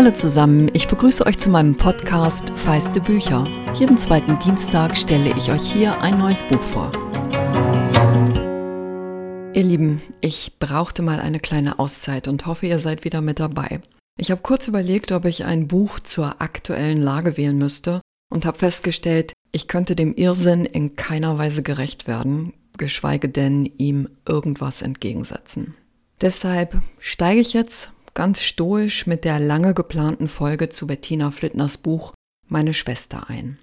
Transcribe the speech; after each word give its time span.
Hallo 0.00 0.12
zusammen, 0.12 0.70
ich 0.72 0.88
begrüße 0.88 1.26
euch 1.26 1.36
zu 1.36 1.50
meinem 1.50 1.76
Podcast 1.76 2.58
Feiste 2.58 3.02
Bücher. 3.02 3.44
Jeden 3.74 3.98
zweiten 3.98 4.38
Dienstag 4.38 4.96
stelle 4.96 5.36
ich 5.36 5.52
euch 5.52 5.70
hier 5.70 6.00
ein 6.00 6.16
neues 6.16 6.42
Buch 6.44 6.62
vor. 6.62 6.90
Ihr 9.52 9.62
Lieben, 9.62 10.00
ich 10.22 10.58
brauchte 10.58 11.02
mal 11.02 11.20
eine 11.20 11.38
kleine 11.38 11.78
Auszeit 11.78 12.28
und 12.28 12.46
hoffe, 12.46 12.66
ihr 12.66 12.78
seid 12.78 13.04
wieder 13.04 13.20
mit 13.20 13.40
dabei. 13.40 13.82
Ich 14.16 14.30
habe 14.30 14.40
kurz 14.40 14.68
überlegt, 14.68 15.12
ob 15.12 15.26
ich 15.26 15.44
ein 15.44 15.68
Buch 15.68 16.00
zur 16.00 16.40
aktuellen 16.40 17.02
Lage 17.02 17.36
wählen 17.36 17.58
müsste 17.58 18.00
und 18.32 18.46
habe 18.46 18.56
festgestellt, 18.56 19.34
ich 19.52 19.68
könnte 19.68 19.96
dem 19.96 20.14
Irrsinn 20.14 20.64
in 20.64 20.96
keiner 20.96 21.36
Weise 21.36 21.62
gerecht 21.62 22.08
werden, 22.08 22.54
geschweige 22.78 23.28
denn 23.28 23.66
ihm 23.76 24.08
irgendwas 24.26 24.80
entgegensetzen. 24.80 25.74
Deshalb 26.22 26.80
steige 27.00 27.42
ich 27.42 27.52
jetzt 27.52 27.92
ganz 28.14 28.40
stoisch 28.40 29.06
mit 29.06 29.24
der 29.24 29.38
lange 29.38 29.74
geplanten 29.74 30.28
Folge 30.28 30.68
zu 30.68 30.86
Bettina 30.86 31.30
Flittners 31.30 31.78
Buch 31.78 32.12
Meine 32.48 32.74
Schwester 32.74 33.28
ein. 33.28 33.58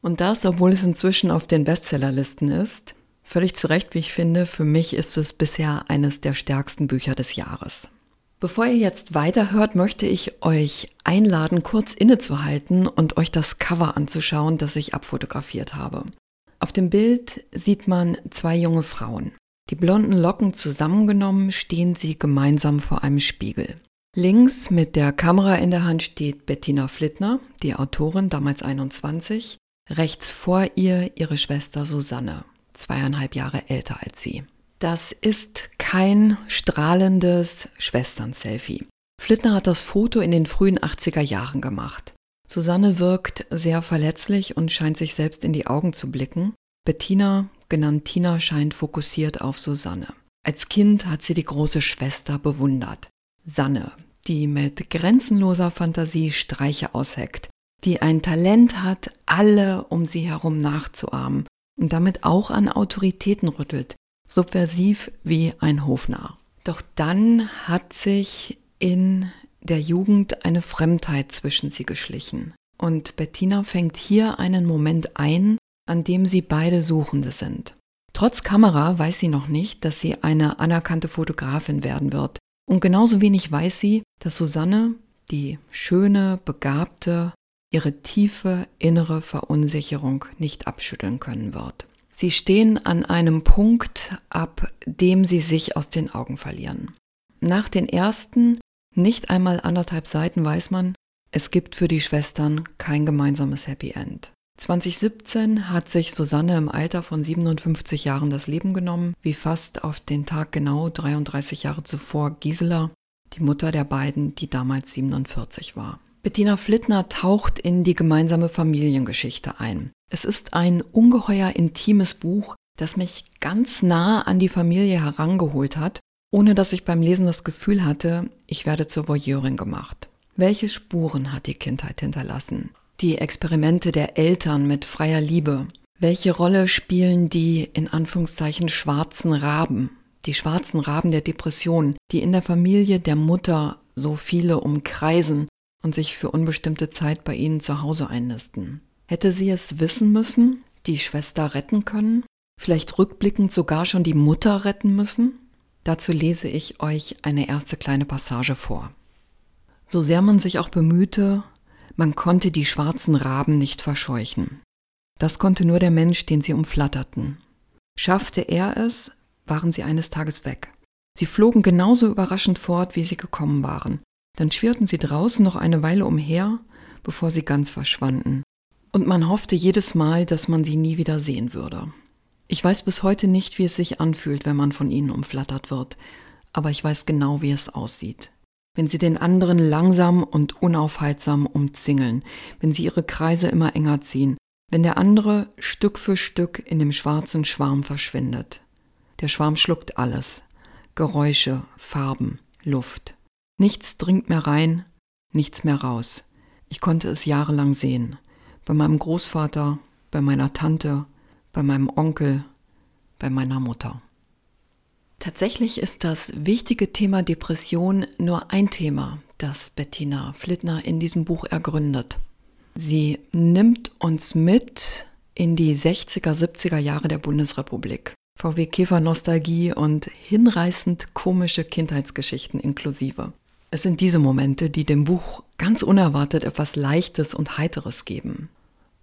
Und 0.00 0.20
das, 0.20 0.44
obwohl 0.44 0.72
es 0.72 0.82
inzwischen 0.82 1.30
auf 1.30 1.46
den 1.46 1.64
Bestsellerlisten 1.64 2.50
ist, 2.50 2.94
völlig 3.22 3.56
zu 3.56 3.68
Recht, 3.68 3.94
wie 3.94 4.00
ich 4.00 4.12
finde, 4.12 4.46
für 4.46 4.64
mich 4.64 4.94
ist 4.94 5.16
es 5.16 5.32
bisher 5.32 5.84
eines 5.88 6.20
der 6.20 6.34
stärksten 6.34 6.86
Bücher 6.86 7.14
des 7.14 7.36
Jahres. 7.36 7.88
Bevor 8.40 8.66
ihr 8.66 8.76
jetzt 8.76 9.14
weiterhört, 9.14 9.74
möchte 9.74 10.04
ich 10.04 10.42
euch 10.42 10.88
einladen, 11.04 11.62
kurz 11.62 11.94
innezuhalten 11.94 12.86
und 12.86 13.16
euch 13.16 13.30
das 13.30 13.58
Cover 13.58 13.96
anzuschauen, 13.96 14.58
das 14.58 14.76
ich 14.76 14.92
abfotografiert 14.92 15.74
habe. 15.74 16.04
Auf 16.58 16.72
dem 16.72 16.90
Bild 16.90 17.44
sieht 17.52 17.88
man 17.88 18.18
zwei 18.30 18.56
junge 18.56 18.82
Frauen. 18.82 19.32
Die 19.70 19.76
blonden 19.76 20.12
Locken 20.12 20.54
zusammengenommen 20.54 21.50
stehen 21.50 21.94
sie 21.94 22.18
gemeinsam 22.18 22.80
vor 22.80 23.02
einem 23.02 23.18
Spiegel. 23.18 23.80
Links 24.14 24.70
mit 24.70 24.94
der 24.94 25.12
Kamera 25.12 25.56
in 25.56 25.70
der 25.70 25.84
Hand 25.84 26.02
steht 26.02 26.46
Bettina 26.46 26.86
Flittner, 26.86 27.40
die 27.62 27.74
Autorin, 27.74 28.28
damals 28.28 28.62
21. 28.62 29.58
Rechts 29.90 30.30
vor 30.30 30.66
ihr 30.76 31.12
ihre 31.16 31.36
Schwester 31.36 31.84
Susanne, 31.84 32.44
zweieinhalb 32.74 33.34
Jahre 33.34 33.68
älter 33.68 33.98
als 34.04 34.22
sie. 34.22 34.44
Das 34.78 35.12
ist 35.12 35.78
kein 35.78 36.38
strahlendes 36.46 37.68
Schwestern-Selfie. 37.78 38.86
Flittner 39.20 39.54
hat 39.54 39.66
das 39.66 39.82
Foto 39.82 40.20
in 40.20 40.30
den 40.30 40.46
frühen 40.46 40.78
80er 40.78 41.20
Jahren 41.20 41.60
gemacht. 41.60 42.14
Susanne 42.46 42.98
wirkt 42.98 43.46
sehr 43.50 43.82
verletzlich 43.82 44.56
und 44.56 44.70
scheint 44.70 44.96
sich 44.96 45.14
selbst 45.14 45.44
in 45.44 45.52
die 45.52 45.66
Augen 45.66 45.92
zu 45.92 46.10
blicken. 46.10 46.54
Bettina 46.84 47.48
genannt 47.74 48.04
Tina, 48.04 48.38
scheint 48.38 48.72
fokussiert 48.72 49.40
auf 49.40 49.58
Susanne. 49.58 50.06
Als 50.46 50.68
Kind 50.68 51.06
hat 51.06 51.22
sie 51.22 51.34
die 51.34 51.42
große 51.42 51.82
Schwester 51.82 52.38
bewundert. 52.38 53.08
Sanne, 53.44 53.90
die 54.28 54.46
mit 54.46 54.90
grenzenloser 54.90 55.72
Fantasie 55.72 56.30
Streiche 56.30 56.94
ausheckt, 56.94 57.48
die 57.82 58.00
ein 58.00 58.22
Talent 58.22 58.84
hat, 58.84 59.10
alle 59.26 59.82
um 59.88 60.04
sie 60.04 60.20
herum 60.20 60.58
nachzuahmen 60.58 61.48
und 61.76 61.92
damit 61.92 62.22
auch 62.22 62.52
an 62.52 62.68
Autoritäten 62.68 63.48
rüttelt, 63.48 63.96
subversiv 64.28 65.10
wie 65.24 65.52
ein 65.58 65.84
Hofnarr. 65.84 66.38
Doch 66.62 66.80
dann 66.94 67.48
hat 67.66 67.92
sich 67.92 68.56
in 68.78 69.32
der 69.62 69.80
Jugend 69.80 70.44
eine 70.44 70.62
Fremdheit 70.62 71.32
zwischen 71.32 71.72
sie 71.72 71.84
geschlichen. 71.84 72.54
Und 72.78 73.16
Bettina 73.16 73.64
fängt 73.64 73.96
hier 73.96 74.38
einen 74.38 74.64
Moment 74.64 75.16
ein, 75.16 75.58
an 75.86 76.04
dem 76.04 76.26
sie 76.26 76.42
beide 76.42 76.82
Suchende 76.82 77.32
sind. 77.32 77.76
Trotz 78.12 78.42
Kamera 78.42 78.98
weiß 78.98 79.18
sie 79.18 79.28
noch 79.28 79.48
nicht, 79.48 79.84
dass 79.84 80.00
sie 80.00 80.22
eine 80.22 80.60
anerkannte 80.60 81.08
Fotografin 81.08 81.82
werden 81.82 82.12
wird. 82.12 82.38
Und 82.66 82.80
genauso 82.80 83.20
wenig 83.20 83.50
weiß 83.50 83.80
sie, 83.80 84.02
dass 84.20 84.36
Susanne, 84.36 84.94
die 85.30 85.58
schöne, 85.70 86.38
begabte, 86.44 87.32
ihre 87.72 88.02
tiefe 88.02 88.68
innere 88.78 89.20
Verunsicherung 89.20 90.24
nicht 90.38 90.66
abschütteln 90.66 91.18
können 91.18 91.54
wird. 91.54 91.86
Sie 92.12 92.30
stehen 92.30 92.84
an 92.86 93.04
einem 93.04 93.42
Punkt, 93.42 94.16
ab 94.30 94.72
dem 94.86 95.24
sie 95.24 95.40
sich 95.40 95.76
aus 95.76 95.88
den 95.88 96.14
Augen 96.14 96.36
verlieren. 96.36 96.92
Nach 97.40 97.68
den 97.68 97.88
ersten, 97.88 98.60
nicht 98.94 99.30
einmal 99.30 99.60
anderthalb 99.60 100.06
Seiten 100.06 100.44
weiß 100.44 100.70
man, 100.70 100.94
es 101.32 101.50
gibt 101.50 101.74
für 101.74 101.88
die 101.88 102.00
Schwestern 102.00 102.62
kein 102.78 103.04
gemeinsames 103.04 103.66
Happy 103.66 103.90
End. 103.90 104.32
2017 104.56 105.68
hat 105.70 105.90
sich 105.90 106.12
Susanne 106.12 106.56
im 106.56 106.68
Alter 106.68 107.02
von 107.02 107.22
57 107.22 108.04
Jahren 108.04 108.30
das 108.30 108.46
Leben 108.46 108.72
genommen, 108.72 109.14
wie 109.20 109.34
fast 109.34 109.84
auf 109.84 110.00
den 110.00 110.26
Tag 110.26 110.52
genau 110.52 110.88
33 110.88 111.64
Jahre 111.64 111.82
zuvor 111.82 112.36
Gisela, 112.38 112.90
die 113.34 113.42
Mutter 113.42 113.72
der 113.72 113.84
beiden, 113.84 114.34
die 114.34 114.48
damals 114.48 114.92
47 114.92 115.76
war. 115.76 116.00
Bettina 116.22 116.56
Flittner 116.56 117.08
taucht 117.08 117.58
in 117.58 117.84
die 117.84 117.94
gemeinsame 117.94 118.48
Familiengeschichte 118.48 119.60
ein. 119.60 119.90
Es 120.10 120.24
ist 120.24 120.54
ein 120.54 120.80
ungeheuer 120.80 121.50
intimes 121.54 122.14
Buch, 122.14 122.54
das 122.78 122.96
mich 122.96 123.24
ganz 123.40 123.82
nah 123.82 124.22
an 124.22 124.38
die 124.38 124.48
Familie 124.48 125.02
herangeholt 125.02 125.76
hat, 125.76 126.00
ohne 126.30 126.54
dass 126.54 126.72
ich 126.72 126.84
beim 126.84 127.02
Lesen 127.02 127.26
das 127.26 127.44
Gefühl 127.44 127.84
hatte, 127.84 128.30
ich 128.46 128.66
werde 128.66 128.86
zur 128.86 129.08
Voyeurin 129.08 129.56
gemacht. 129.56 130.08
Welche 130.36 130.68
Spuren 130.68 131.32
hat 131.32 131.46
die 131.46 131.54
Kindheit 131.54 132.00
hinterlassen? 132.00 132.70
Die 133.00 133.18
Experimente 133.18 133.92
der 133.92 134.18
Eltern 134.18 134.66
mit 134.66 134.84
freier 134.84 135.20
Liebe? 135.20 135.66
Welche 135.98 136.32
Rolle 136.32 136.68
spielen 136.68 137.28
die 137.28 137.68
in 137.72 137.88
Anführungszeichen 137.88 138.68
schwarzen 138.68 139.32
Raben, 139.32 139.90
die 140.26 140.34
schwarzen 140.34 140.80
Raben 140.80 141.10
der 141.10 141.20
Depression, 141.20 141.96
die 142.10 142.22
in 142.22 142.32
der 142.32 142.42
Familie 142.42 143.00
der 143.00 143.16
Mutter 143.16 143.80
so 143.94 144.16
viele 144.16 144.60
umkreisen 144.60 145.48
und 145.82 145.94
sich 145.94 146.16
für 146.16 146.30
unbestimmte 146.30 146.90
Zeit 146.90 147.24
bei 147.24 147.34
ihnen 147.34 147.60
zu 147.60 147.82
Hause 147.82 148.08
einnisten? 148.08 148.80
Hätte 149.06 149.32
sie 149.32 149.50
es 149.50 149.78
wissen 149.80 150.12
müssen, 150.12 150.64
die 150.86 150.98
Schwester 150.98 151.54
retten 151.54 151.84
können? 151.84 152.24
Vielleicht 152.60 152.98
rückblickend 152.98 153.52
sogar 153.52 153.84
schon 153.84 154.02
die 154.02 154.14
Mutter 154.14 154.64
retten 154.64 154.96
müssen? 154.96 155.38
Dazu 155.84 156.12
lese 156.12 156.48
ich 156.48 156.80
euch 156.80 157.16
eine 157.22 157.48
erste 157.48 157.76
kleine 157.76 158.06
Passage 158.06 158.54
vor. 158.54 158.90
So 159.86 160.00
sehr 160.00 160.22
man 160.22 160.38
sich 160.38 160.58
auch 160.58 160.70
bemühte, 160.70 161.44
man 161.96 162.14
konnte 162.14 162.50
die 162.50 162.64
schwarzen 162.64 163.14
Raben 163.14 163.58
nicht 163.58 163.82
verscheuchen. 163.82 164.60
Das 165.18 165.38
konnte 165.38 165.64
nur 165.64 165.78
der 165.78 165.90
Mensch, 165.90 166.26
den 166.26 166.40
sie 166.40 166.52
umflatterten. 166.52 167.38
Schaffte 167.96 168.40
er 168.40 168.76
es, 168.76 169.12
waren 169.46 169.70
sie 169.70 169.84
eines 169.84 170.10
Tages 170.10 170.44
weg. 170.44 170.72
Sie 171.16 171.26
flogen 171.26 171.62
genauso 171.62 172.08
überraschend 172.08 172.58
fort, 172.58 172.96
wie 172.96 173.04
sie 173.04 173.16
gekommen 173.16 173.62
waren. 173.62 174.00
Dann 174.36 174.50
schwirrten 174.50 174.88
sie 174.88 174.98
draußen 174.98 175.44
noch 175.44 175.54
eine 175.54 175.82
Weile 175.82 176.06
umher, 176.06 176.58
bevor 177.04 177.30
sie 177.30 177.44
ganz 177.44 177.70
verschwanden. 177.70 178.42
Und 178.90 179.06
man 179.06 179.28
hoffte 179.28 179.54
jedes 179.54 179.94
Mal, 179.94 180.26
dass 180.26 180.48
man 180.48 180.64
sie 180.64 180.76
nie 180.76 180.96
wieder 180.98 181.20
sehen 181.20 181.54
würde. 181.54 181.92
Ich 182.48 182.62
weiß 182.62 182.82
bis 182.82 183.04
heute 183.04 183.28
nicht, 183.28 183.58
wie 183.58 183.64
es 183.64 183.76
sich 183.76 184.00
anfühlt, 184.00 184.44
wenn 184.44 184.56
man 184.56 184.72
von 184.72 184.90
ihnen 184.90 185.10
umflattert 185.10 185.70
wird, 185.70 185.96
aber 186.52 186.70
ich 186.70 186.82
weiß 186.82 187.06
genau, 187.06 187.42
wie 187.42 187.52
es 187.52 187.68
aussieht 187.68 188.33
wenn 188.74 188.88
sie 188.88 188.98
den 188.98 189.16
anderen 189.16 189.58
langsam 189.58 190.22
und 190.22 190.60
unaufhaltsam 190.60 191.46
umzingeln, 191.46 192.24
wenn 192.60 192.72
sie 192.72 192.84
ihre 192.84 193.02
Kreise 193.02 193.48
immer 193.48 193.74
enger 193.76 194.00
ziehen, 194.00 194.36
wenn 194.70 194.82
der 194.82 194.98
andere 194.98 195.52
Stück 195.58 195.98
für 195.98 196.16
Stück 196.16 196.62
in 196.66 196.78
dem 196.78 196.92
schwarzen 196.92 197.44
Schwarm 197.44 197.84
verschwindet. 197.84 198.62
Der 199.20 199.28
Schwarm 199.28 199.56
schluckt 199.56 199.98
alles. 199.98 200.42
Geräusche, 200.94 201.62
Farben, 201.76 202.40
Luft. 202.62 203.16
Nichts 203.58 203.98
dringt 203.98 204.28
mehr 204.28 204.46
rein, 204.46 204.84
nichts 205.32 205.64
mehr 205.64 205.76
raus. 205.76 206.24
Ich 206.68 206.80
konnte 206.80 207.08
es 207.08 207.24
jahrelang 207.24 207.74
sehen. 207.74 208.16
Bei 208.64 208.74
meinem 208.74 208.98
Großvater, 208.98 209.78
bei 210.10 210.20
meiner 210.20 210.52
Tante, 210.52 211.04
bei 211.52 211.62
meinem 211.62 211.88
Onkel, 211.88 212.44
bei 213.18 213.30
meiner 213.30 213.60
Mutter. 213.60 214.02
Tatsächlich 215.24 215.78
ist 215.78 216.04
das 216.04 216.34
wichtige 216.36 216.92
Thema 216.92 217.22
Depression 217.22 218.04
nur 218.18 218.52
ein 218.52 218.68
Thema, 218.68 219.22
das 219.38 219.70
Bettina 219.70 220.34
Flittner 220.34 220.84
in 220.84 221.00
diesem 221.00 221.24
Buch 221.24 221.46
ergründet. 221.46 222.18
Sie 222.74 223.18
nimmt 223.32 223.90
uns 223.98 224.34
mit 224.34 225.06
in 225.34 225.56
die 225.56 225.74
60er, 225.74 226.34
70er 226.34 226.76
Jahre 226.76 227.08
der 227.08 227.16
Bundesrepublik. 227.16 228.12
VW 228.38 228.66
Käfer 228.66 229.00
Nostalgie 229.00 229.72
und 229.72 230.10
hinreißend 230.12 231.14
komische 231.14 231.64
Kindheitsgeschichten 231.64 232.60
inklusive. 232.60 233.32
Es 233.70 233.80
sind 233.80 234.02
diese 234.02 234.18
Momente, 234.18 234.68
die 234.68 234.84
dem 234.84 235.04
Buch 235.04 235.42
ganz 235.56 235.82
unerwartet 235.82 236.44
etwas 236.44 236.76
Leichtes 236.76 237.32
und 237.32 237.56
Heiteres 237.56 238.04
geben. 238.04 238.50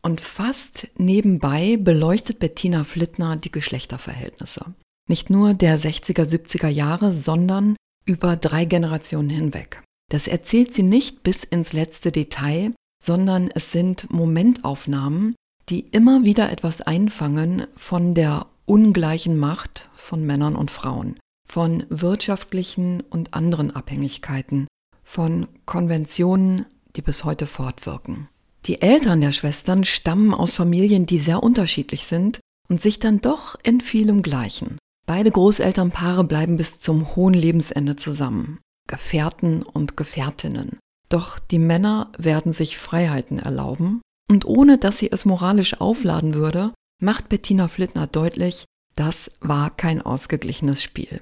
Und 0.04 0.22
fast 0.22 0.88
nebenbei 1.00 1.78
beleuchtet 1.78 2.38
Bettina 2.38 2.84
Flittner 2.84 3.38
die 3.38 3.51
Geschlechterverhältnisse. 3.51 4.75
Nicht 5.07 5.30
nur 5.30 5.53
der 5.53 5.77
60er, 5.77 6.24
70er 6.24 6.68
Jahre, 6.68 7.13
sondern 7.13 7.75
über 8.06 8.36
drei 8.36 8.65
Generationen 8.65 9.30
hinweg. 9.30 9.83
Das 10.09 10.27
erzählt 10.27 10.74
sie 10.74 10.83
nicht 10.83 11.24
bis 11.24 11.44
ins 11.44 11.74
letzte 11.74 12.12
Detail, 12.12 12.74
sondern 13.03 13.50
es 13.53 13.71
sind 13.71 14.12
Momentaufnahmen, 14.12 15.36
die 15.69 15.81
immer 15.92 16.24
wieder 16.24 16.51
etwas 16.51 16.81
einfangen 16.81 17.65
von 17.75 18.13
der 18.13 18.48
ungleichen 18.65 19.38
Macht 19.38 19.89
von 19.95 20.25
Männern 20.25 20.56
und 20.56 20.71
Frauen, 20.71 21.18
von 21.48 21.83
wirtschaftlichen 21.89 23.01
und 23.01 23.33
anderen 23.33 23.75
Abhängigkeiten, 23.75 24.68
von 25.03 25.48
Konventionen, 25.65 26.65
die 26.95 27.01
bis 27.01 27.24
heute 27.24 27.48
fortwirken. 27.48 28.27
Die 28.65 28.81
Eltern 28.81 29.21
der 29.21 29.31
Schwestern 29.31 29.83
stammen 29.83 30.33
aus 30.33 30.53
Familien, 30.53 31.06
die 31.06 31.19
sehr 31.19 31.42
unterschiedlich 31.42 32.06
sind 32.06 32.39
und 32.69 32.81
sich 32.81 33.00
dann 33.00 33.21
doch 33.21 33.57
in 33.63 33.81
vielem 33.81 34.21
gleichen. 34.21 34.77
Beide 35.13 35.30
Großelternpaare 35.30 36.24
bleiben 36.24 36.56
bis 36.56 36.80
zum 36.80 37.18
hohen 37.18 37.34
Lebensende 37.34 37.98
zusammen, 37.98 38.62
Gefährten 38.88 39.62
und 39.62 39.98
Gefährtinnen. 39.98 40.80
Doch 41.10 41.38
die 41.38 41.60
Männer 41.60 42.13
werden 42.18 42.54
sich 42.54 42.78
Freiheiten 42.78 43.38
erlauben 43.38 44.00
und 44.30 44.46
ohne 44.46 44.78
dass 44.78 45.00
sie 45.00 45.12
es 45.12 45.25
moralisch 45.25 45.81
aufladen 45.81 46.34
würde, 46.34 46.72
macht 47.02 47.28
Bettina 47.28 47.68
Flittner 47.68 48.08
deutlich, 48.08 48.63
das 48.96 49.30
war 49.42 49.75
kein 49.75 50.02
ausgeglichenes 50.02 50.81
Spiel. 50.81 51.19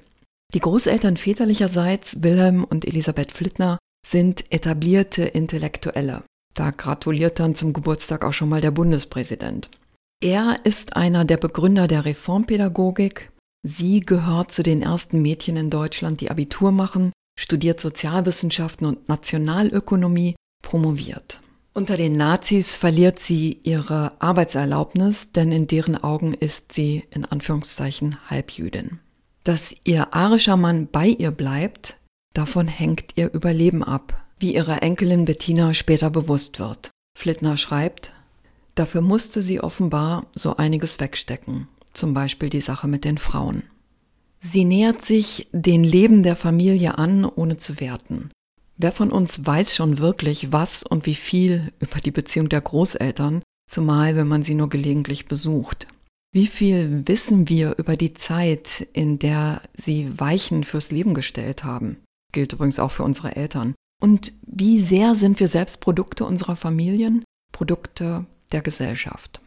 Die 0.54 0.60
Großeltern 0.60 1.16
väterlicherseits, 1.16 2.22
Wilhelm 2.22 2.62
und 2.62 2.84
Elisabeth 2.84 3.32
Flittner, 3.32 3.76
sind 4.06 4.52
etablierte 4.52 5.24
Intellektuelle. 5.24 6.22
Da 6.54 6.70
gratuliert 6.70 7.40
dann 7.40 7.56
zum 7.56 7.72
Geburtstag 7.72 8.24
auch 8.24 8.34
schon 8.34 8.50
mal 8.50 8.60
der 8.60 8.70
Bundespräsident. 8.70 9.68
Er 10.22 10.60
ist 10.62 10.94
einer 10.94 11.24
der 11.24 11.38
Begründer 11.38 11.88
der 11.88 12.04
Reformpädagogik. 12.04 13.32
Sie 13.62 14.00
gehört 14.00 14.52
zu 14.52 14.62
den 14.62 14.82
ersten 14.82 15.20
Mädchen 15.20 15.56
in 15.56 15.70
Deutschland, 15.70 16.20
die 16.20 16.30
Abitur 16.30 16.72
machen, 16.72 17.12
studiert 17.38 17.80
Sozialwissenschaften 17.80 18.86
und 18.86 19.08
Nationalökonomie, 19.08 20.34
promoviert. 20.62 21.40
Unter 21.72 21.96
den 21.96 22.16
Nazis 22.16 22.74
verliert 22.74 23.20
sie 23.20 23.60
ihre 23.62 24.20
Arbeitserlaubnis, 24.20 25.32
denn 25.32 25.52
in 25.52 25.66
deren 25.66 25.96
Augen 25.96 26.34
ist 26.34 26.72
sie 26.72 27.04
in 27.10 27.24
Anführungszeichen 27.24 28.16
Halbjüdin. 28.28 28.98
Dass 29.44 29.74
ihr 29.84 30.12
arischer 30.14 30.56
Mann 30.56 30.88
bei 30.90 31.06
ihr 31.06 31.30
bleibt, 31.30 31.98
davon 32.34 32.66
hängt 32.66 33.16
ihr 33.16 33.32
Überleben 33.32 33.84
ab, 33.84 34.26
wie 34.38 34.54
ihrer 34.54 34.82
Enkelin 34.82 35.24
Bettina 35.26 35.72
später 35.74 36.10
bewusst 36.10 36.58
wird. 36.58 36.90
Flittner 37.16 37.56
schreibt, 37.56 38.12
dafür 38.74 39.00
musste 39.00 39.42
sie 39.42 39.60
offenbar 39.60 40.26
so 40.34 40.56
einiges 40.56 40.98
wegstecken, 40.98 41.68
zum 41.92 42.14
Beispiel 42.14 42.50
die 42.50 42.60
Sache 42.60 42.88
mit 42.88 43.04
den 43.04 43.18
Frauen. 43.18 43.64
Sie 44.40 44.64
nähert 44.64 45.04
sich 45.04 45.48
den 45.52 45.84
Leben 45.84 46.22
der 46.22 46.36
Familie 46.36 46.98
an, 46.98 47.24
ohne 47.24 47.58
zu 47.58 47.78
werten. 47.78 48.30
Wer 48.76 48.92
von 48.92 49.12
uns 49.12 49.44
weiß 49.44 49.76
schon 49.76 49.98
wirklich, 49.98 50.52
was 50.52 50.82
und 50.82 51.04
wie 51.04 51.14
viel 51.14 51.72
über 51.80 52.00
die 52.00 52.10
Beziehung 52.10 52.48
der 52.48 52.62
Großeltern, 52.62 53.42
zumal 53.70 54.16
wenn 54.16 54.26
man 54.26 54.42
sie 54.42 54.54
nur 54.54 54.70
gelegentlich 54.70 55.28
besucht? 55.28 55.86
Wie 56.32 56.46
viel 56.46 57.06
wissen 57.06 57.48
wir 57.48 57.76
über 57.76 57.96
die 57.96 58.14
Zeit, 58.14 58.88
in 58.92 59.18
der 59.18 59.60
sie 59.76 60.18
Weichen 60.18 60.64
fürs 60.64 60.90
Leben 60.90 61.12
gestellt 61.12 61.64
haben? 61.64 61.98
Gilt 62.32 62.52
übrigens 62.52 62.78
auch 62.78 62.92
für 62.92 63.02
unsere 63.02 63.36
Eltern. 63.36 63.74
Und 64.00 64.32
wie 64.46 64.80
sehr 64.80 65.14
sind 65.14 65.40
wir 65.40 65.48
selbst 65.48 65.80
Produkte 65.80 66.24
unserer 66.24 66.56
Familien, 66.56 67.24
Produkte 67.52 68.24
der 68.52 68.62
Gesellschaft? 68.62 69.42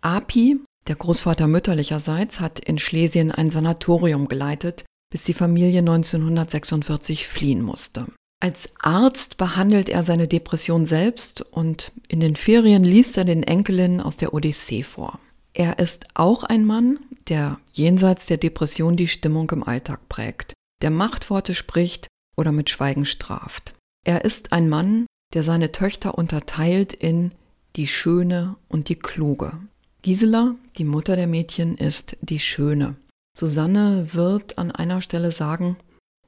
Api, 0.00 0.60
der 0.88 0.96
Großvater 0.96 1.46
mütterlicherseits, 1.46 2.40
hat 2.40 2.60
in 2.60 2.78
Schlesien 2.78 3.30
ein 3.30 3.50
Sanatorium 3.50 4.28
geleitet, 4.28 4.84
bis 5.10 5.24
die 5.24 5.34
Familie 5.34 5.80
1946 5.80 7.26
fliehen 7.26 7.62
musste. 7.62 8.06
Als 8.42 8.70
Arzt 8.80 9.36
behandelt 9.36 9.90
er 9.90 10.02
seine 10.02 10.26
Depression 10.26 10.86
selbst 10.86 11.42
und 11.42 11.92
in 12.08 12.20
den 12.20 12.36
Ferien 12.36 12.84
liest 12.84 13.18
er 13.18 13.24
den 13.24 13.42
Enkelinnen 13.42 14.00
aus 14.00 14.16
der 14.16 14.32
Odyssee 14.32 14.82
vor. 14.82 15.18
Er 15.52 15.78
ist 15.78 16.06
auch 16.14 16.42
ein 16.44 16.64
Mann, 16.64 16.98
der 17.28 17.58
jenseits 17.72 18.26
der 18.26 18.38
Depression 18.38 18.96
die 18.96 19.08
Stimmung 19.08 19.50
im 19.50 19.62
Alltag 19.62 20.08
prägt, 20.08 20.54
der 20.80 20.90
Machtworte 20.90 21.54
spricht 21.54 22.06
oder 22.36 22.52
mit 22.52 22.70
Schweigen 22.70 23.04
straft. 23.04 23.74
Er 24.06 24.24
ist 24.24 24.52
ein 24.52 24.70
Mann, 24.70 25.06
der 25.34 25.42
seine 25.42 25.72
Töchter 25.72 26.16
unterteilt 26.16 26.94
in 26.94 27.32
die 27.76 27.86
Schöne 27.86 28.56
und 28.68 28.88
die 28.88 28.96
Kluge. 28.96 29.52
Gisela, 30.02 30.54
die 30.78 30.84
Mutter 30.84 31.16
der 31.16 31.26
Mädchen, 31.26 31.76
ist 31.76 32.16
die 32.22 32.38
Schöne. 32.38 32.96
Susanne 33.36 34.08
wird 34.12 34.58
an 34.58 34.70
einer 34.70 35.02
Stelle 35.02 35.30
sagen, 35.30 35.76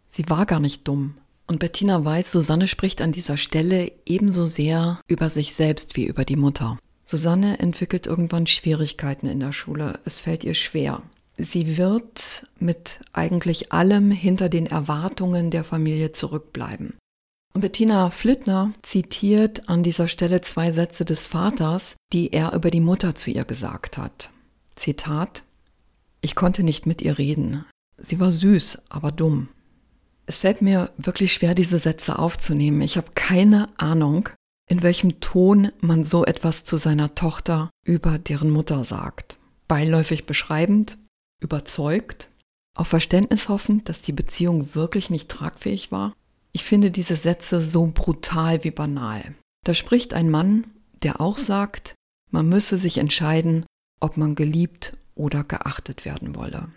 sie 0.08 0.28
war 0.28 0.46
gar 0.46 0.60
nicht 0.60 0.86
dumm, 0.86 1.14
und 1.46 1.58
Bettina 1.58 2.04
weiß, 2.04 2.32
Susanne 2.32 2.68
spricht 2.68 3.02
an 3.02 3.12
dieser 3.12 3.36
Stelle 3.36 3.92
ebenso 4.06 4.44
sehr 4.44 5.00
über 5.06 5.28
sich 5.28 5.54
selbst 5.54 5.96
wie 5.96 6.06
über 6.06 6.24
die 6.24 6.36
Mutter. 6.36 6.78
Susanne 7.04 7.58
entwickelt 7.58 8.06
irgendwann 8.06 8.46
Schwierigkeiten 8.46 9.26
in 9.26 9.40
der 9.40 9.52
Schule. 9.52 10.00
Es 10.04 10.20
fällt 10.20 10.44
ihr 10.44 10.54
schwer. 10.54 11.02
Sie 11.36 11.76
wird 11.76 12.46
mit 12.58 13.00
eigentlich 13.12 13.72
allem 13.72 14.10
hinter 14.10 14.48
den 14.48 14.66
Erwartungen 14.66 15.50
der 15.50 15.64
Familie 15.64 16.12
zurückbleiben. 16.12 16.94
Und 17.54 17.60
Bettina 17.60 18.10
Flittner 18.10 18.72
zitiert 18.82 19.68
an 19.68 19.82
dieser 19.82 20.08
Stelle 20.08 20.40
zwei 20.40 20.72
Sätze 20.72 21.04
des 21.04 21.26
Vaters, 21.26 21.96
die 22.12 22.32
er 22.32 22.54
über 22.54 22.70
die 22.70 22.80
Mutter 22.80 23.14
zu 23.14 23.30
ihr 23.30 23.44
gesagt 23.44 23.98
hat. 23.98 24.30
Zitat 24.74 25.42
Ich 26.22 26.34
konnte 26.34 26.62
nicht 26.62 26.86
mit 26.86 27.02
ihr 27.02 27.18
reden. 27.18 27.64
Sie 27.98 28.18
war 28.18 28.32
süß, 28.32 28.82
aber 28.88 29.12
dumm. 29.12 29.48
Es 30.24 30.38
fällt 30.38 30.62
mir 30.62 30.90
wirklich 30.96 31.34
schwer, 31.34 31.54
diese 31.54 31.78
Sätze 31.78 32.18
aufzunehmen. 32.18 32.80
Ich 32.80 32.96
habe 32.96 33.12
keine 33.14 33.68
Ahnung, 33.76 34.30
in 34.68 34.82
welchem 34.82 35.20
Ton 35.20 35.72
man 35.80 36.04
so 36.04 36.24
etwas 36.24 36.64
zu 36.64 36.78
seiner 36.78 37.14
Tochter 37.14 37.70
über 37.84 38.18
deren 38.18 38.50
Mutter 38.50 38.84
sagt. 38.84 39.38
Beiläufig 39.68 40.24
beschreibend, 40.24 40.96
überzeugt, 41.40 42.30
auf 42.74 42.88
Verständnis 42.88 43.50
hoffend, 43.50 43.88
dass 43.90 44.00
die 44.00 44.12
Beziehung 44.12 44.74
wirklich 44.74 45.10
nicht 45.10 45.28
tragfähig 45.28 45.92
war. 45.92 46.14
Ich 46.52 46.64
finde 46.64 46.90
diese 46.90 47.16
Sätze 47.16 47.62
so 47.62 47.90
brutal 47.92 48.64
wie 48.64 48.70
banal. 48.70 49.34
Da 49.64 49.74
spricht 49.74 50.12
ein 50.12 50.30
Mann, 50.30 50.64
der 51.02 51.20
auch 51.20 51.38
sagt, 51.38 51.94
man 52.30 52.48
müsse 52.48 52.78
sich 52.78 52.98
entscheiden, 52.98 53.64
ob 54.00 54.16
man 54.16 54.34
geliebt 54.34 54.96
oder 55.14 55.44
geachtet 55.44 56.04
werden 56.04 56.34
wolle. 56.34 56.68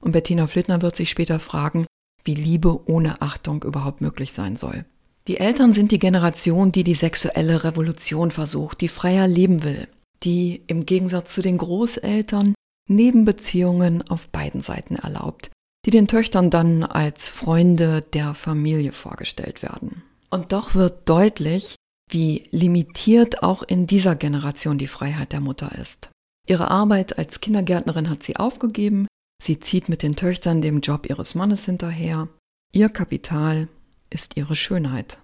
Und 0.00 0.12
Bettina 0.12 0.46
Flittner 0.46 0.82
wird 0.82 0.96
sich 0.96 1.10
später 1.10 1.40
fragen, 1.40 1.86
wie 2.24 2.34
Liebe 2.34 2.88
ohne 2.88 3.22
Achtung 3.22 3.62
überhaupt 3.64 4.00
möglich 4.00 4.32
sein 4.32 4.56
soll. 4.56 4.84
Die 5.26 5.38
Eltern 5.38 5.72
sind 5.72 5.90
die 5.90 5.98
Generation, 5.98 6.70
die 6.70 6.84
die 6.84 6.94
sexuelle 6.94 7.64
Revolution 7.64 8.30
versucht, 8.30 8.82
die 8.82 8.88
freier 8.88 9.26
leben 9.26 9.64
will, 9.64 9.88
die 10.22 10.62
im 10.66 10.84
Gegensatz 10.84 11.34
zu 11.34 11.42
den 11.42 11.58
Großeltern 11.58 12.54
Nebenbeziehungen 12.88 14.02
auf 14.08 14.28
beiden 14.28 14.60
Seiten 14.60 14.96
erlaubt, 14.96 15.50
die 15.84 15.90
den 15.90 16.08
Töchtern 16.08 16.50
dann 16.50 16.82
als 16.82 17.28
Freunde 17.28 18.02
der 18.12 18.34
Familie 18.34 18.92
vorgestellt 18.92 19.62
werden. 19.62 20.02
Und 20.30 20.52
doch 20.52 20.74
wird 20.74 21.08
deutlich, 21.08 21.76
wie 22.10 22.44
limitiert 22.50 23.42
auch 23.42 23.62
in 23.62 23.86
dieser 23.86 24.16
Generation 24.16 24.78
die 24.78 24.86
Freiheit 24.86 25.32
der 25.32 25.40
Mutter 25.40 25.72
ist. 25.80 26.10
Ihre 26.46 26.70
Arbeit 26.70 27.18
als 27.18 27.40
Kindergärtnerin 27.40 28.10
hat 28.10 28.22
sie 28.22 28.36
aufgegeben, 28.36 29.06
Sie 29.44 29.60
zieht 29.60 29.90
mit 29.90 30.02
den 30.02 30.16
Töchtern 30.16 30.62
dem 30.62 30.80
Job 30.80 31.06
ihres 31.06 31.34
Mannes 31.34 31.66
hinterher. 31.66 32.28
Ihr 32.72 32.88
Kapital 32.88 33.68
ist 34.08 34.38
ihre 34.38 34.56
Schönheit. 34.56 35.18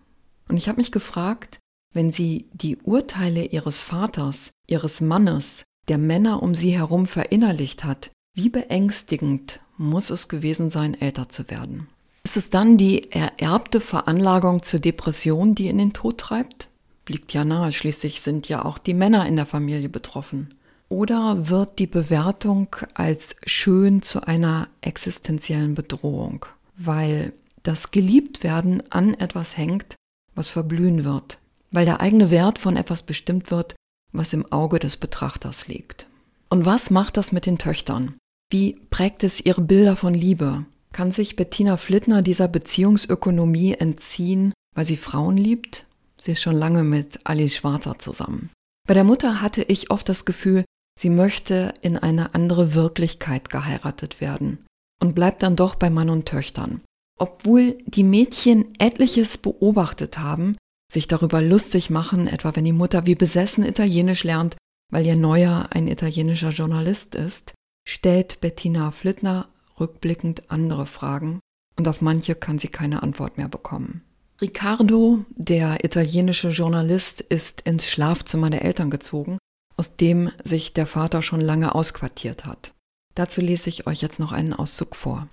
Und 0.48 0.58
ich 0.58 0.68
habe 0.68 0.76
mich 0.76 0.92
gefragt, 0.92 1.58
wenn 1.94 2.12
sie 2.12 2.50
die 2.52 2.76
Urteile 2.76 3.46
ihres 3.46 3.80
Vaters, 3.80 4.50
ihres 4.66 5.00
Mannes, 5.00 5.64
der 5.88 5.96
Männer 5.96 6.42
um 6.42 6.54
sie 6.54 6.76
herum 6.76 7.06
verinnerlicht 7.06 7.84
hat, 7.84 8.10
wie 8.34 8.50
beängstigend 8.50 9.60
muss 9.80 10.10
es 10.10 10.28
gewesen 10.28 10.70
sein, 10.70 11.00
älter 11.00 11.28
zu 11.28 11.50
werden? 11.50 11.88
Ist 12.22 12.36
es 12.36 12.50
dann 12.50 12.76
die 12.76 13.10
ererbte 13.10 13.80
Veranlagung 13.80 14.62
zur 14.62 14.78
Depression, 14.78 15.54
die 15.54 15.68
in 15.68 15.78
den 15.78 15.92
Tod 15.92 16.18
treibt? 16.18 16.68
Liegt 17.08 17.32
ja 17.32 17.44
nahe, 17.44 17.72
schließlich 17.72 18.20
sind 18.20 18.48
ja 18.48 18.64
auch 18.64 18.78
die 18.78 18.94
Männer 18.94 19.26
in 19.26 19.34
der 19.34 19.46
Familie 19.46 19.88
betroffen. 19.88 20.54
Oder 20.88 21.48
wird 21.48 21.78
die 21.78 21.86
Bewertung 21.86 22.76
als 22.94 23.36
schön 23.46 24.02
zu 24.02 24.26
einer 24.26 24.68
existenziellen 24.80 25.74
Bedrohung, 25.74 26.46
weil 26.76 27.32
das 27.62 27.90
Geliebtwerden 27.90 28.82
an 28.90 29.14
etwas 29.14 29.56
hängt, 29.56 29.96
was 30.34 30.50
verblühen 30.50 31.04
wird, 31.04 31.38
weil 31.70 31.84
der 31.84 32.00
eigene 32.00 32.30
Wert 32.30 32.58
von 32.58 32.76
etwas 32.76 33.02
bestimmt 33.02 33.50
wird, 33.50 33.74
was 34.12 34.32
im 34.32 34.50
Auge 34.52 34.78
des 34.78 34.96
Betrachters 34.96 35.68
liegt. 35.68 36.08
Und 36.48 36.64
was 36.64 36.90
macht 36.90 37.16
das 37.16 37.32
mit 37.32 37.46
den 37.46 37.58
Töchtern? 37.58 38.14
Wie 38.50 38.80
prägt 38.90 39.22
es 39.22 39.44
ihre 39.44 39.60
Bilder 39.60 39.94
von 39.94 40.12
Liebe? 40.12 40.64
Kann 40.92 41.12
sich 41.12 41.36
Bettina 41.36 41.76
Flittner 41.76 42.20
dieser 42.20 42.48
Beziehungsökonomie 42.48 43.74
entziehen, 43.74 44.52
weil 44.74 44.84
sie 44.84 44.96
Frauen 44.96 45.36
liebt? 45.36 45.86
Sie 46.18 46.32
ist 46.32 46.42
schon 46.42 46.56
lange 46.56 46.82
mit 46.82 47.20
Alice 47.24 47.54
Schwarzer 47.54 47.98
zusammen. 48.00 48.50
Bei 48.88 48.94
der 48.94 49.04
Mutter 49.04 49.40
hatte 49.40 49.62
ich 49.62 49.90
oft 49.90 50.08
das 50.08 50.24
Gefühl, 50.24 50.64
Sie 51.00 51.08
möchte 51.08 51.72
in 51.80 51.96
eine 51.96 52.34
andere 52.34 52.74
Wirklichkeit 52.74 53.48
geheiratet 53.48 54.20
werden 54.20 54.66
und 55.00 55.14
bleibt 55.14 55.42
dann 55.42 55.56
doch 55.56 55.76
bei 55.76 55.88
Mann 55.88 56.10
und 56.10 56.26
Töchtern. 56.26 56.82
Obwohl 57.18 57.78
die 57.86 58.04
Mädchen 58.04 58.74
etliches 58.78 59.38
beobachtet 59.38 60.18
haben, 60.18 60.58
sich 60.92 61.08
darüber 61.08 61.40
lustig 61.40 61.88
machen, 61.88 62.26
etwa 62.26 62.54
wenn 62.54 62.66
die 62.66 62.72
Mutter 62.72 63.06
wie 63.06 63.14
besessen 63.14 63.64
Italienisch 63.64 64.24
lernt, 64.24 64.56
weil 64.92 65.06
ihr 65.06 65.16
Neuer 65.16 65.68
ein 65.70 65.88
italienischer 65.88 66.50
Journalist 66.50 67.14
ist, 67.14 67.54
stellt 67.86 68.40
Bettina 68.40 68.90
Flittner 68.90 69.48
rückblickend 69.78 70.50
andere 70.50 70.86
Fragen 70.86 71.40
und 71.76 71.88
auf 71.88 72.00
manche 72.00 72.34
kann 72.34 72.58
sie 72.58 72.68
keine 72.68 73.02
Antwort 73.02 73.38
mehr 73.38 73.48
bekommen. 73.48 74.02
Riccardo, 74.40 75.24
der 75.30 75.84
italienische 75.84 76.48
Journalist, 76.48 77.20
ist 77.20 77.62
ins 77.62 77.88
Schlafzimmer 77.88 78.50
der 78.50 78.64
Eltern 78.64 78.90
gezogen, 78.90 79.38
aus 79.76 79.96
dem 79.96 80.30
sich 80.44 80.72
der 80.72 80.86
Vater 80.86 81.22
schon 81.22 81.40
lange 81.40 81.74
ausquartiert 81.74 82.46
hat. 82.46 82.74
Dazu 83.14 83.40
lese 83.40 83.68
ich 83.68 83.86
euch 83.86 84.00
jetzt 84.00 84.18
noch 84.18 84.32
einen 84.32 84.52
Auszug 84.52 84.96
vor. 84.96 85.28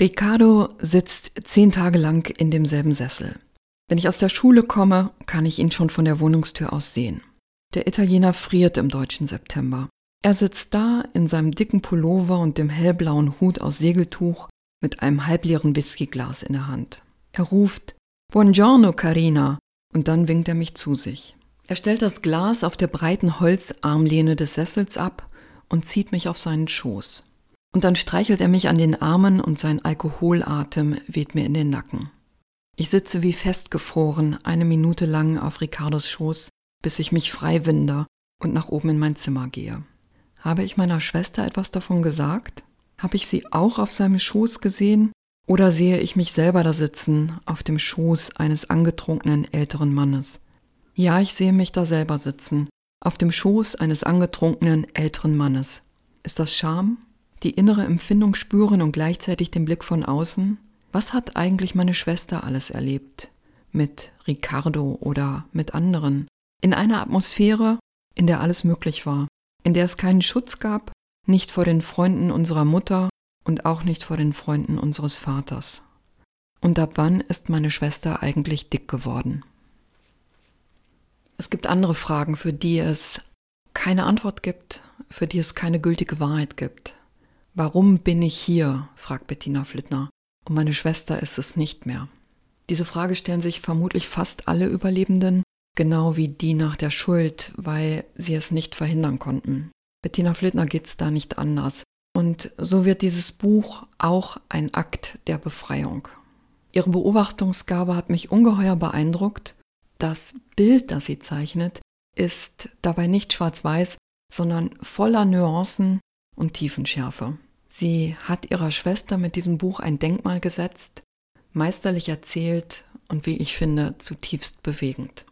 Riccardo 0.00 0.68
sitzt 0.78 1.32
zehn 1.44 1.72
Tage 1.72 1.98
lang 1.98 2.28
in 2.38 2.50
demselben 2.50 2.92
Sessel. 2.92 3.38
Wenn 3.88 3.98
ich 3.98 4.08
aus 4.08 4.18
der 4.18 4.28
Schule 4.28 4.62
komme, 4.62 5.10
kann 5.26 5.44
ich 5.44 5.58
ihn 5.58 5.72
schon 5.72 5.90
von 5.90 6.04
der 6.04 6.20
Wohnungstür 6.20 6.72
aus 6.72 6.94
sehen. 6.94 7.22
Der 7.74 7.86
Italiener 7.86 8.32
friert 8.32 8.76
im 8.78 8.88
deutschen 8.88 9.26
September. 9.26 9.88
Er 10.22 10.34
sitzt 10.34 10.74
da 10.74 11.02
in 11.14 11.28
seinem 11.28 11.52
dicken 11.52 11.80
Pullover 11.80 12.40
und 12.40 12.58
dem 12.58 12.68
hellblauen 12.68 13.40
Hut 13.40 13.60
aus 13.60 13.78
Segeltuch 13.78 14.48
mit 14.82 15.02
einem 15.02 15.26
halbleeren 15.26 15.74
Whiskyglas 15.74 16.42
in 16.42 16.52
der 16.52 16.68
Hand. 16.68 17.02
Er 17.32 17.44
ruft 17.44 17.96
Buongiorno, 18.32 18.92
Carina, 18.92 19.58
und 19.94 20.08
dann 20.08 20.28
winkt 20.28 20.48
er 20.48 20.54
mich 20.54 20.74
zu 20.74 20.94
sich. 20.94 21.36
Er 21.66 21.76
stellt 21.76 22.02
das 22.02 22.20
Glas 22.20 22.64
auf 22.64 22.76
der 22.76 22.86
breiten 22.86 23.40
Holzarmlehne 23.40 24.36
des 24.36 24.54
Sessels 24.54 24.98
ab 24.98 25.28
und 25.68 25.86
zieht 25.86 26.12
mich 26.12 26.28
auf 26.28 26.36
seinen 26.36 26.68
Schoß. 26.68 27.24
Und 27.72 27.84
dann 27.84 27.96
streichelt 27.96 28.40
er 28.40 28.48
mich 28.48 28.68
an 28.68 28.76
den 28.76 29.00
Armen 29.00 29.40
und 29.40 29.58
sein 29.58 29.84
Alkoholatem 29.84 30.96
weht 31.06 31.34
mir 31.34 31.46
in 31.46 31.54
den 31.54 31.70
Nacken. 31.70 32.10
Ich 32.76 32.90
sitze 32.90 33.22
wie 33.22 33.32
festgefroren 33.32 34.38
eine 34.44 34.64
Minute 34.64 35.06
lang 35.06 35.38
auf 35.38 35.60
Ricardos 35.60 36.08
Schoß, 36.08 36.48
bis 36.82 36.98
ich 36.98 37.12
mich 37.12 37.30
frei 37.30 37.66
winde 37.66 38.06
und 38.42 38.52
nach 38.52 38.68
oben 38.68 38.90
in 38.90 38.98
mein 38.98 39.16
Zimmer 39.16 39.48
gehe. 39.48 39.82
Habe 40.40 40.62
ich 40.62 40.76
meiner 40.76 41.00
Schwester 41.00 41.44
etwas 41.44 41.70
davon 41.70 42.02
gesagt? 42.02 42.64
Habe 42.98 43.16
ich 43.16 43.26
sie 43.26 43.50
auch 43.52 43.78
auf 43.78 43.92
seinem 43.92 44.18
Schoß 44.18 44.60
gesehen 44.60 45.12
oder 45.46 45.72
sehe 45.72 45.98
ich 45.98 46.16
mich 46.16 46.32
selber 46.32 46.62
da 46.64 46.72
sitzen, 46.72 47.38
auf 47.44 47.62
dem 47.62 47.78
Schoß 47.78 48.36
eines 48.36 48.68
angetrunkenen 48.70 49.52
älteren 49.52 49.94
Mannes? 49.94 50.40
Ja, 50.94 51.20
ich 51.20 51.34
sehe 51.34 51.52
mich 51.52 51.72
da 51.72 51.86
selber 51.86 52.18
sitzen, 52.18 52.68
auf 53.04 53.18
dem 53.18 53.32
Schoß 53.32 53.76
eines 53.76 54.02
angetrunkenen 54.02 54.86
älteren 54.94 55.36
Mannes. 55.36 55.82
Ist 56.22 56.38
das 56.38 56.54
Scham? 56.54 56.98
Die 57.42 57.50
innere 57.50 57.84
Empfindung 57.84 58.34
spüren 58.34 58.82
und 58.82 58.92
gleichzeitig 58.92 59.50
den 59.50 59.64
Blick 59.64 59.82
von 59.82 60.04
außen? 60.04 60.58
Was 60.92 61.12
hat 61.12 61.36
eigentlich 61.36 61.74
meine 61.74 61.94
Schwester 61.94 62.44
alles 62.44 62.70
erlebt? 62.70 63.30
Mit 63.72 64.12
Ricardo 64.26 64.98
oder 65.00 65.46
mit 65.52 65.74
anderen? 65.74 66.28
In 66.60 66.74
einer 66.74 67.00
Atmosphäre, 67.00 67.78
in 68.14 68.26
der 68.26 68.40
alles 68.40 68.64
möglich 68.64 69.06
war, 69.06 69.28
in 69.62 69.74
der 69.74 69.84
es 69.84 69.96
keinen 69.96 70.22
Schutz 70.22 70.58
gab, 70.58 70.92
nicht 71.26 71.50
vor 71.50 71.64
den 71.64 71.82
Freunden 71.82 72.30
unserer 72.30 72.64
Mutter 72.64 73.08
und 73.44 73.64
auch 73.64 73.82
nicht 73.82 74.04
vor 74.04 74.16
den 74.16 74.32
Freunden 74.32 74.78
unseres 74.78 75.16
Vaters. 75.16 75.82
Und 76.60 76.78
ab 76.78 76.92
wann 76.96 77.20
ist 77.20 77.48
meine 77.48 77.70
Schwester 77.70 78.22
eigentlich 78.22 78.68
dick 78.68 78.88
geworden? 78.88 79.44
Es 81.38 81.48
gibt 81.48 81.66
andere 81.66 81.94
Fragen, 81.94 82.36
für 82.36 82.52
die 82.52 82.78
es 82.78 83.22
keine 83.72 84.04
Antwort 84.04 84.42
gibt, 84.42 84.82
für 85.08 85.26
die 85.26 85.38
es 85.38 85.54
keine 85.54 85.80
gültige 85.80 86.20
Wahrheit 86.20 86.56
gibt. 86.56 86.96
Warum 87.54 87.98
bin 87.98 88.20
ich 88.20 88.38
hier? 88.38 88.88
fragt 88.94 89.26
Bettina 89.26 89.64
Flittner. 89.64 90.10
Und 90.46 90.54
meine 90.54 90.74
Schwester 90.74 91.22
ist 91.22 91.38
es 91.38 91.56
nicht 91.56 91.86
mehr. 91.86 92.08
Diese 92.68 92.84
Frage 92.84 93.16
stellen 93.16 93.40
sich 93.40 93.60
vermutlich 93.60 94.06
fast 94.06 94.48
alle 94.48 94.66
Überlebenden, 94.66 95.42
genau 95.76 96.16
wie 96.16 96.28
die 96.28 96.54
nach 96.54 96.76
der 96.76 96.90
Schuld, 96.90 97.52
weil 97.56 98.04
sie 98.14 98.34
es 98.34 98.50
nicht 98.50 98.74
verhindern 98.74 99.18
konnten. 99.18 99.70
Bettina 100.02 100.34
Flittner 100.34 100.66
geht 100.66 100.86
es 100.86 100.96
da 100.96 101.10
nicht 101.10 101.38
anders. 101.38 101.82
Und 102.16 102.52
so 102.58 102.84
wird 102.84 103.02
dieses 103.02 103.32
Buch 103.32 103.86
auch 103.98 104.38
ein 104.48 104.74
Akt 104.74 105.18
der 105.26 105.38
Befreiung. 105.38 106.08
Ihre 106.72 106.90
Beobachtungsgabe 106.90 107.96
hat 107.96 108.10
mich 108.10 108.30
ungeheuer 108.30 108.76
beeindruckt. 108.76 109.56
Das 109.98 110.34
Bild, 110.56 110.90
das 110.90 111.06
sie 111.06 111.18
zeichnet, 111.18 111.80
ist 112.16 112.70
dabei 112.82 113.06
nicht 113.06 113.32
schwarz-weiß, 113.32 113.96
sondern 114.32 114.70
voller 114.82 115.24
Nuancen 115.24 116.00
und 116.36 116.54
Tiefenschärfe. 116.54 117.38
Sie 117.68 118.16
hat 118.22 118.50
ihrer 118.50 118.70
Schwester 118.70 119.16
mit 119.16 119.36
diesem 119.36 119.58
Buch 119.58 119.80
ein 119.80 119.98
Denkmal 119.98 120.40
gesetzt, 120.40 121.02
meisterlich 121.52 122.08
erzählt 122.08 122.84
und 123.08 123.26
wie 123.26 123.36
ich 123.36 123.56
finde, 123.56 123.96
zutiefst 123.98 124.62
bewegend. 124.62 125.24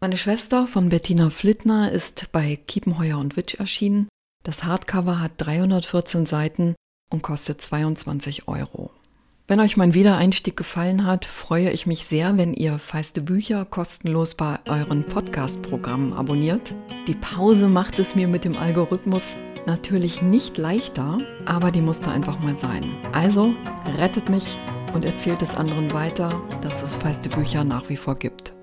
Meine 0.00 0.16
Schwester 0.16 0.66
von 0.66 0.88
Bettina 0.90 1.30
Flittner 1.30 1.90
ist 1.90 2.30
bei 2.32 2.56
Kiepenheuer 2.56 3.18
und 3.18 3.36
Witsch 3.36 3.54
erschienen 3.54 4.08
das 4.46 4.62
Hardcover 4.62 5.20
hat 5.20 5.32
314 5.38 6.24
Seiten 6.24 6.76
und 7.10 7.22
kostet 7.22 7.60
22 7.60 8.46
Euro. 8.46 8.92
Wenn 9.48 9.58
euch 9.58 9.76
mein 9.76 9.92
Wiedereinstieg 9.92 10.56
gefallen 10.56 11.04
hat, 11.04 11.24
freue 11.24 11.70
ich 11.70 11.88
mich 11.88 12.06
sehr, 12.06 12.36
wenn 12.36 12.54
ihr 12.54 12.78
feiste 12.78 13.22
Bücher 13.22 13.64
kostenlos 13.64 14.36
bei 14.36 14.60
euren 14.68 15.02
Podcast-Programmen 15.02 16.12
abonniert. 16.12 16.76
Die 17.08 17.16
Pause 17.16 17.66
macht 17.66 17.98
es 17.98 18.14
mir 18.14 18.28
mit 18.28 18.44
dem 18.44 18.56
Algorithmus 18.56 19.36
natürlich 19.66 20.22
nicht 20.22 20.58
leichter, 20.58 21.18
aber 21.44 21.72
die 21.72 21.82
musste 21.82 22.12
einfach 22.12 22.38
mal 22.38 22.54
sein. 22.54 22.84
Also 23.10 23.52
rettet 23.98 24.28
mich 24.28 24.56
und 24.94 25.04
erzählt 25.04 25.42
es 25.42 25.56
anderen 25.56 25.92
weiter, 25.92 26.40
dass 26.62 26.84
es 26.84 26.94
feiste 26.94 27.30
Bücher 27.30 27.64
nach 27.64 27.88
wie 27.88 27.96
vor 27.96 28.14
gibt. 28.14 28.54